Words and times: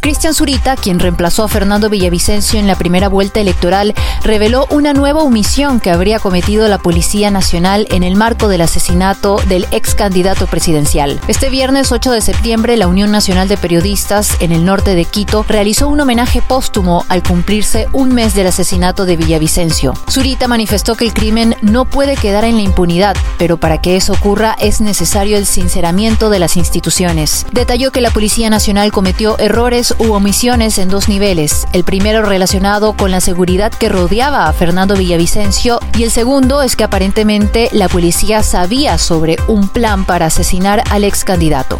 Cristian 0.00 0.32
Zurita, 0.32 0.76
quien 0.76 0.98
reemplazó 0.98 1.44
a 1.44 1.48
Fernando 1.48 1.90
Villavicencio 1.90 2.58
en 2.58 2.66
la 2.66 2.74
primera 2.74 3.10
vuelta 3.10 3.38
electoral, 3.38 3.94
reveló 4.22 4.66
una 4.70 4.94
nueva 4.94 5.22
omisión 5.22 5.78
que 5.78 5.90
habría 5.90 6.18
cometido 6.18 6.66
la 6.68 6.78
Policía 6.78 7.30
Nacional 7.30 7.86
en 7.90 8.02
el 8.02 8.16
marco 8.16 8.48
del 8.48 8.62
asesinato 8.62 9.36
del 9.48 9.66
ex 9.72 9.94
candidato 9.94 10.46
presidencial. 10.46 11.20
Este 11.28 11.50
viernes 11.50 11.92
8 11.92 12.12
de 12.12 12.22
septiembre, 12.22 12.78
la 12.78 12.88
Unión 12.88 13.10
Nacional 13.12 13.46
de 13.46 13.58
Periodistas 13.58 14.38
en 14.40 14.52
el 14.52 14.64
norte 14.64 14.94
de 14.94 15.04
Quito 15.04 15.44
realizó 15.46 15.86
un 15.88 16.00
homenaje 16.00 16.40
póstumo 16.40 17.04
al 17.10 17.22
cumplirse 17.22 17.86
un 17.92 18.14
mes 18.14 18.34
del 18.34 18.46
asesinato 18.46 19.04
de 19.04 19.16
Villavicencio. 19.16 19.92
Zurita 20.08 20.48
manifestó 20.48 20.94
que 20.94 21.04
el 21.04 21.12
crimen 21.12 21.56
no 21.60 21.84
puede 21.84 22.16
quedar 22.16 22.44
en 22.44 22.56
la 22.56 22.62
impunidad, 22.62 23.16
pero 23.36 23.58
para 23.58 23.82
que 23.82 23.96
eso 23.96 24.14
ocurra 24.14 24.56
es 24.58 24.80
necesario 24.80 25.36
el 25.36 25.44
sinceramiento 25.44 26.30
de 26.30 26.38
las 26.38 26.56
instituciones. 26.56 27.44
Detalló 27.52 27.92
que 27.92 28.00
la 28.00 28.10
Policía 28.10 28.48
Nacional 28.48 28.92
cometió 28.92 29.38
errores 29.38 29.89
u 29.98 30.12
omisiones 30.12 30.78
en 30.78 30.88
dos 30.88 31.08
niveles. 31.08 31.66
El 31.72 31.84
primero 31.84 32.22
relacionado 32.22 32.94
con 32.94 33.10
la 33.10 33.20
seguridad 33.20 33.72
que 33.72 33.88
rodeaba 33.88 34.46
a 34.46 34.52
Fernando 34.52 34.96
Villavicencio 34.96 35.80
y 35.96 36.04
el 36.04 36.10
segundo 36.10 36.62
es 36.62 36.76
que 36.76 36.84
aparentemente 36.84 37.68
la 37.72 37.88
policía 37.88 38.42
sabía 38.42 38.98
sobre 38.98 39.36
un 39.48 39.68
plan 39.68 40.04
para 40.04 40.26
asesinar 40.26 40.82
al 40.90 41.04
ex 41.04 41.24
candidato. 41.24 41.78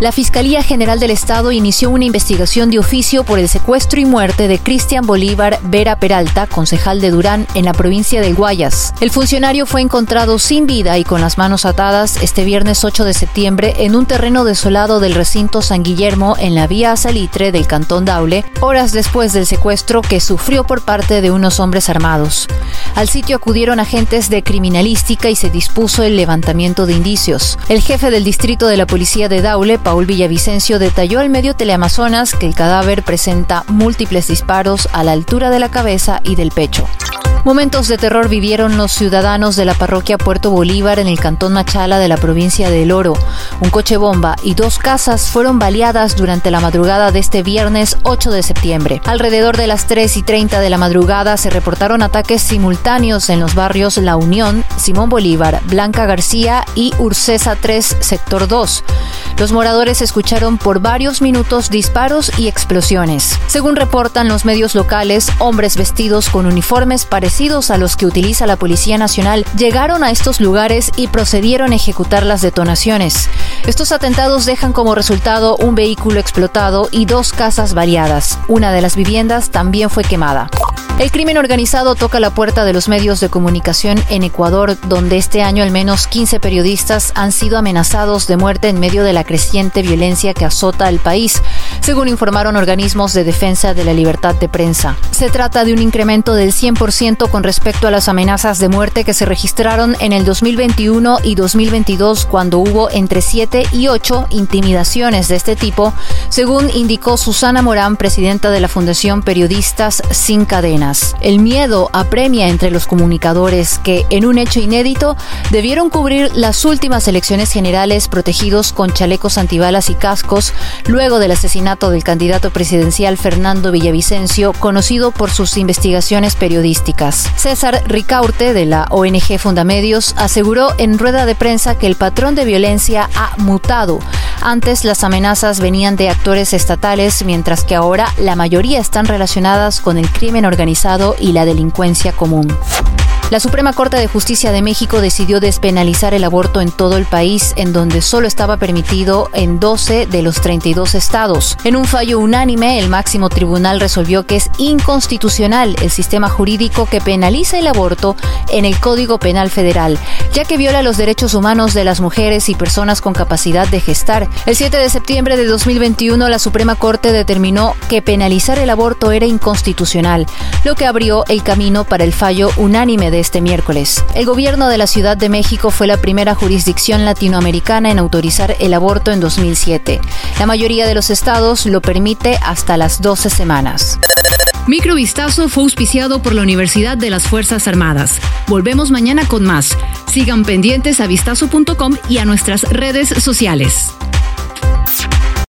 La 0.00 0.10
Fiscalía 0.10 0.62
General 0.64 0.98
del 0.98 1.12
Estado 1.12 1.52
inició 1.52 1.88
una 1.88 2.04
investigación 2.04 2.68
de 2.68 2.80
oficio 2.80 3.22
por 3.22 3.38
el 3.38 3.48
secuestro 3.48 4.00
y 4.00 4.04
muerte 4.04 4.48
de 4.48 4.58
Cristian 4.58 5.06
Bolívar 5.06 5.60
Vera 5.62 6.00
Peralta, 6.00 6.48
concejal 6.48 7.00
de 7.00 7.12
Durán, 7.12 7.46
en 7.54 7.64
la 7.64 7.72
provincia 7.72 8.20
del 8.20 8.34
Guayas. 8.34 8.92
El 9.00 9.12
funcionario 9.12 9.66
fue 9.66 9.82
encontrado 9.82 10.40
sin 10.40 10.66
vida 10.66 10.98
y 10.98 11.04
con 11.04 11.20
las 11.20 11.38
manos 11.38 11.64
atadas 11.64 12.16
este 12.22 12.44
viernes 12.44 12.84
8 12.84 13.04
de 13.04 13.14
septiembre 13.14 13.74
en 13.78 13.94
un 13.94 14.04
terreno 14.04 14.44
desolado 14.44 14.98
del 14.98 15.14
recinto 15.14 15.62
San 15.62 15.84
Guillermo 15.84 16.36
en 16.38 16.56
la 16.56 16.66
vía 16.66 16.96
Salitre 16.96 17.52
del 17.52 17.68
Cantón 17.68 18.04
Daule, 18.04 18.44
horas 18.60 18.90
después 18.90 19.32
del 19.32 19.46
secuestro 19.46 20.02
que 20.02 20.18
sufrió 20.20 20.64
por 20.64 20.82
parte 20.82 21.20
de 21.20 21.30
unos 21.30 21.60
hombres 21.60 21.88
armados. 21.88 22.48
Al 22.96 23.08
sitio 23.08 23.36
acudieron 23.36 23.78
agentes 23.78 24.28
de 24.28 24.42
criminalística 24.42 25.30
y 25.30 25.36
se 25.36 25.50
dispuso 25.50 26.02
el 26.02 26.16
levantamiento 26.16 26.84
de 26.84 26.94
indicios. 26.94 27.58
El 27.68 27.80
jefe 27.80 28.10
del 28.10 28.24
distrito 28.24 28.66
de 28.66 28.76
la 28.76 28.86
policía 28.86 29.28
de 29.28 29.40
Daule, 29.40 29.78
Paul 29.84 30.06
Villavicencio 30.06 30.78
detalló 30.78 31.20
al 31.20 31.28
medio 31.28 31.54
Teleamazonas 31.54 32.34
que 32.34 32.46
el 32.46 32.54
cadáver 32.54 33.02
presenta 33.02 33.64
múltiples 33.68 34.26
disparos 34.26 34.88
a 34.92 35.04
la 35.04 35.12
altura 35.12 35.50
de 35.50 35.58
la 35.58 35.70
cabeza 35.70 36.20
y 36.24 36.36
del 36.36 36.50
pecho. 36.50 36.88
Momentos 37.44 37.88
de 37.88 37.98
terror 37.98 38.30
vivieron 38.30 38.78
los 38.78 38.90
ciudadanos 38.90 39.54
de 39.54 39.66
la 39.66 39.74
parroquia 39.74 40.16
Puerto 40.16 40.50
Bolívar 40.50 40.98
en 40.98 41.08
el 41.08 41.20
cantón 41.20 41.52
Machala 41.52 41.98
de 41.98 42.08
la 42.08 42.16
provincia 42.16 42.70
del 42.70 42.90
Oro. 42.90 43.12
Un 43.60 43.68
coche 43.68 43.98
bomba 43.98 44.34
y 44.42 44.54
dos 44.54 44.78
casas 44.78 45.28
fueron 45.28 45.58
baleadas 45.58 46.16
durante 46.16 46.50
la 46.50 46.60
madrugada 46.60 47.10
de 47.10 47.18
este 47.18 47.42
viernes 47.42 47.98
8 48.02 48.30
de 48.30 48.42
septiembre. 48.42 49.02
Alrededor 49.04 49.58
de 49.58 49.66
las 49.66 49.86
3 49.86 50.16
y 50.16 50.22
30 50.22 50.58
de 50.60 50.70
la 50.70 50.78
madrugada 50.78 51.36
se 51.36 51.50
reportaron 51.50 52.00
ataques 52.00 52.40
simultáneos 52.40 53.28
en 53.28 53.40
los 53.40 53.54
barrios 53.54 53.98
La 53.98 54.16
Unión, 54.16 54.64
Simón 54.78 55.10
Bolívar, 55.10 55.60
Blanca 55.66 56.06
García 56.06 56.64
y 56.74 56.94
Ursesa 56.96 57.56
3, 57.56 57.98
sector 58.00 58.48
2. 58.48 58.84
Los 59.36 59.52
moradores 59.52 60.00
escucharon 60.00 60.56
por 60.56 60.80
varios 60.80 61.20
minutos 61.20 61.68
disparos 61.68 62.32
y 62.38 62.48
explosiones. 62.48 63.38
Según 63.48 63.76
reportan 63.76 64.28
los 64.28 64.46
medios 64.46 64.74
locales, 64.74 65.28
hombres 65.40 65.76
vestidos 65.76 66.30
con 66.30 66.46
uniformes 66.46 67.04
parecidos 67.04 67.33
a 67.34 67.78
los 67.78 67.96
que 67.96 68.06
utiliza 68.06 68.46
la 68.46 68.54
Policía 68.54 68.96
Nacional 68.96 69.44
llegaron 69.56 70.04
a 70.04 70.12
estos 70.12 70.40
lugares 70.40 70.92
y 70.96 71.08
procedieron 71.08 71.72
a 71.72 71.74
ejecutar 71.74 72.24
las 72.24 72.42
detonaciones. 72.42 73.28
Estos 73.66 73.90
atentados 73.90 74.44
dejan 74.44 74.72
como 74.72 74.94
resultado 74.94 75.56
un 75.56 75.74
vehículo 75.74 76.20
explotado 76.20 76.88
y 76.92 77.06
dos 77.06 77.32
casas 77.32 77.74
variadas. 77.74 78.38
Una 78.46 78.70
de 78.70 78.82
las 78.82 78.94
viviendas 78.94 79.50
también 79.50 79.90
fue 79.90 80.04
quemada. 80.04 80.48
El 80.96 81.10
crimen 81.10 81.36
organizado 81.38 81.96
toca 81.96 82.20
la 82.20 82.30
puerta 82.30 82.64
de 82.64 82.72
los 82.72 82.88
medios 82.88 83.18
de 83.18 83.28
comunicación 83.28 83.98
en 84.10 84.22
Ecuador, 84.22 84.78
donde 84.86 85.16
este 85.16 85.42
año 85.42 85.64
al 85.64 85.72
menos 85.72 86.06
15 86.06 86.38
periodistas 86.38 87.10
han 87.16 87.32
sido 87.32 87.58
amenazados 87.58 88.28
de 88.28 88.36
muerte 88.36 88.68
en 88.68 88.78
medio 88.78 89.02
de 89.02 89.12
la 89.12 89.24
creciente 89.24 89.82
violencia 89.82 90.34
que 90.34 90.44
azota 90.44 90.86
al 90.86 91.00
país, 91.00 91.42
según 91.80 92.06
informaron 92.06 92.54
organismos 92.54 93.12
de 93.12 93.24
defensa 93.24 93.74
de 93.74 93.82
la 93.82 93.92
libertad 93.92 94.36
de 94.36 94.48
prensa. 94.48 94.96
Se 95.10 95.30
trata 95.30 95.64
de 95.64 95.72
un 95.72 95.82
incremento 95.82 96.34
del 96.34 96.52
100% 96.52 97.28
con 97.28 97.42
respecto 97.42 97.88
a 97.88 97.90
las 97.90 98.08
amenazas 98.08 98.60
de 98.60 98.68
muerte 98.68 99.02
que 99.02 99.14
se 99.14 99.26
registraron 99.26 99.96
en 99.98 100.12
el 100.12 100.24
2021 100.24 101.18
y 101.24 101.34
2022 101.34 102.24
cuando 102.24 102.60
hubo 102.60 102.88
entre 102.88 103.20
7 103.20 103.64
y 103.72 103.88
8 103.88 104.28
intimidaciones 104.30 105.26
de 105.26 105.34
este 105.34 105.56
tipo, 105.56 105.92
según 106.28 106.70
indicó 106.70 107.16
Susana 107.16 107.62
Morán, 107.62 107.96
presidenta 107.96 108.52
de 108.52 108.60
la 108.60 108.68
Fundación 108.68 109.22
Periodistas 109.22 110.00
Sin 110.12 110.44
Cadena. 110.44 110.83
El 111.20 111.38
miedo 111.38 111.88
apremia 111.94 112.48
entre 112.48 112.70
los 112.70 112.86
comunicadores 112.86 113.78
que, 113.78 114.04
en 114.10 114.26
un 114.26 114.36
hecho 114.36 114.60
inédito, 114.60 115.16
debieron 115.50 115.88
cubrir 115.88 116.30
las 116.34 116.64
últimas 116.66 117.08
elecciones 117.08 117.50
generales 117.50 118.08
protegidos 118.08 118.72
con 118.72 118.92
chalecos 118.92 119.38
antibalas 119.38 119.88
y 119.88 119.94
cascos 119.94 120.52
luego 120.86 121.18
del 121.20 121.30
asesinato 121.30 121.88
del 121.88 122.04
candidato 122.04 122.50
presidencial 122.50 123.16
Fernando 123.16 123.72
Villavicencio, 123.72 124.52
conocido 124.52 125.10
por 125.10 125.30
sus 125.30 125.56
investigaciones 125.56 126.34
periodísticas. 126.36 127.30
César 127.36 127.82
Ricaurte, 127.86 128.52
de 128.52 128.66
la 128.66 128.86
ONG 128.90 129.38
Fundamedios, 129.38 130.14
aseguró 130.18 130.68
en 130.76 130.98
rueda 130.98 131.24
de 131.24 131.34
prensa 131.34 131.78
que 131.78 131.86
el 131.86 131.96
patrón 131.96 132.34
de 132.34 132.44
violencia 132.44 133.08
ha 133.14 133.34
mutado. 133.38 134.00
Antes 134.46 134.84
las 134.84 135.04
amenazas 135.04 135.58
venían 135.58 135.96
de 135.96 136.10
actores 136.10 136.52
estatales, 136.52 137.24
mientras 137.24 137.64
que 137.64 137.74
ahora 137.74 138.12
la 138.18 138.36
mayoría 138.36 138.78
están 138.78 139.06
relacionadas 139.06 139.80
con 139.80 139.96
el 139.96 140.06
crimen 140.10 140.44
organizado 140.44 141.16
y 141.18 141.32
la 141.32 141.46
delincuencia 141.46 142.12
común. 142.12 142.54
La 143.34 143.40
Suprema 143.40 143.72
Corte 143.72 143.96
de 143.96 144.06
Justicia 144.06 144.52
de 144.52 144.62
México 144.62 145.00
decidió 145.00 145.40
despenalizar 145.40 146.14
el 146.14 146.22
aborto 146.22 146.60
en 146.60 146.70
todo 146.70 146.96
el 146.96 147.04
país, 147.04 147.52
en 147.56 147.72
donde 147.72 148.00
solo 148.00 148.28
estaba 148.28 148.58
permitido 148.58 149.28
en 149.32 149.58
12 149.58 150.06
de 150.06 150.22
los 150.22 150.40
32 150.40 150.94
estados. 150.94 151.58
En 151.64 151.74
un 151.74 151.84
fallo 151.84 152.20
unánime, 152.20 152.78
el 152.78 152.88
máximo 152.88 153.30
tribunal 153.30 153.80
resolvió 153.80 154.24
que 154.24 154.36
es 154.36 154.50
inconstitucional 154.58 155.74
el 155.82 155.90
sistema 155.90 156.28
jurídico 156.28 156.86
que 156.86 157.00
penaliza 157.00 157.58
el 157.58 157.66
aborto 157.66 158.14
en 158.50 158.66
el 158.66 158.78
Código 158.78 159.18
Penal 159.18 159.50
Federal, 159.50 159.98
ya 160.32 160.44
que 160.44 160.56
viola 160.56 160.84
los 160.84 160.96
derechos 160.96 161.34
humanos 161.34 161.74
de 161.74 161.82
las 161.82 162.00
mujeres 162.00 162.48
y 162.48 162.54
personas 162.54 163.00
con 163.00 163.14
capacidad 163.14 163.66
de 163.66 163.80
gestar. 163.80 164.28
El 164.46 164.54
7 164.54 164.76
de 164.76 164.88
septiembre 164.88 165.36
de 165.36 165.46
2021, 165.46 166.28
la 166.28 166.38
Suprema 166.38 166.76
Corte 166.76 167.10
determinó 167.10 167.74
que 167.88 168.00
penalizar 168.00 168.60
el 168.60 168.70
aborto 168.70 169.10
era 169.10 169.26
inconstitucional, 169.26 170.24
lo 170.62 170.76
que 170.76 170.86
abrió 170.86 171.24
el 171.26 171.42
camino 171.42 171.82
para 171.82 172.04
el 172.04 172.12
fallo 172.12 172.52
unánime 172.58 173.10
de 173.10 173.23
este 173.24 173.40
miércoles. 173.40 174.04
El 174.14 174.26
gobierno 174.26 174.68
de 174.68 174.76
la 174.76 174.86
Ciudad 174.86 175.16
de 175.16 175.30
México 175.30 175.70
fue 175.70 175.86
la 175.86 175.96
primera 175.96 176.34
jurisdicción 176.34 177.06
latinoamericana 177.06 177.90
en 177.90 177.98
autorizar 177.98 178.54
el 178.60 178.74
aborto 178.74 179.12
en 179.12 179.20
2007. 179.20 179.98
La 180.38 180.44
mayoría 180.44 180.86
de 180.86 180.94
los 180.94 181.08
estados 181.08 181.64
lo 181.64 181.80
permite 181.80 182.38
hasta 182.42 182.76
las 182.76 183.00
12 183.00 183.30
semanas. 183.30 183.98
Microvistazo 184.66 185.48
fue 185.48 185.62
auspiciado 185.62 186.20
por 186.20 186.34
la 186.34 186.42
Universidad 186.42 186.98
de 186.98 187.08
las 187.08 187.22
Fuerzas 187.22 187.66
Armadas. 187.66 188.20
Volvemos 188.46 188.90
mañana 188.90 189.26
con 189.26 189.42
más. 189.42 189.70
Sigan 190.12 190.44
pendientes 190.44 191.00
a 191.00 191.06
vistazo.com 191.06 191.96
y 192.10 192.18
a 192.18 192.26
nuestras 192.26 192.62
redes 192.64 193.08
sociales. 193.08 193.94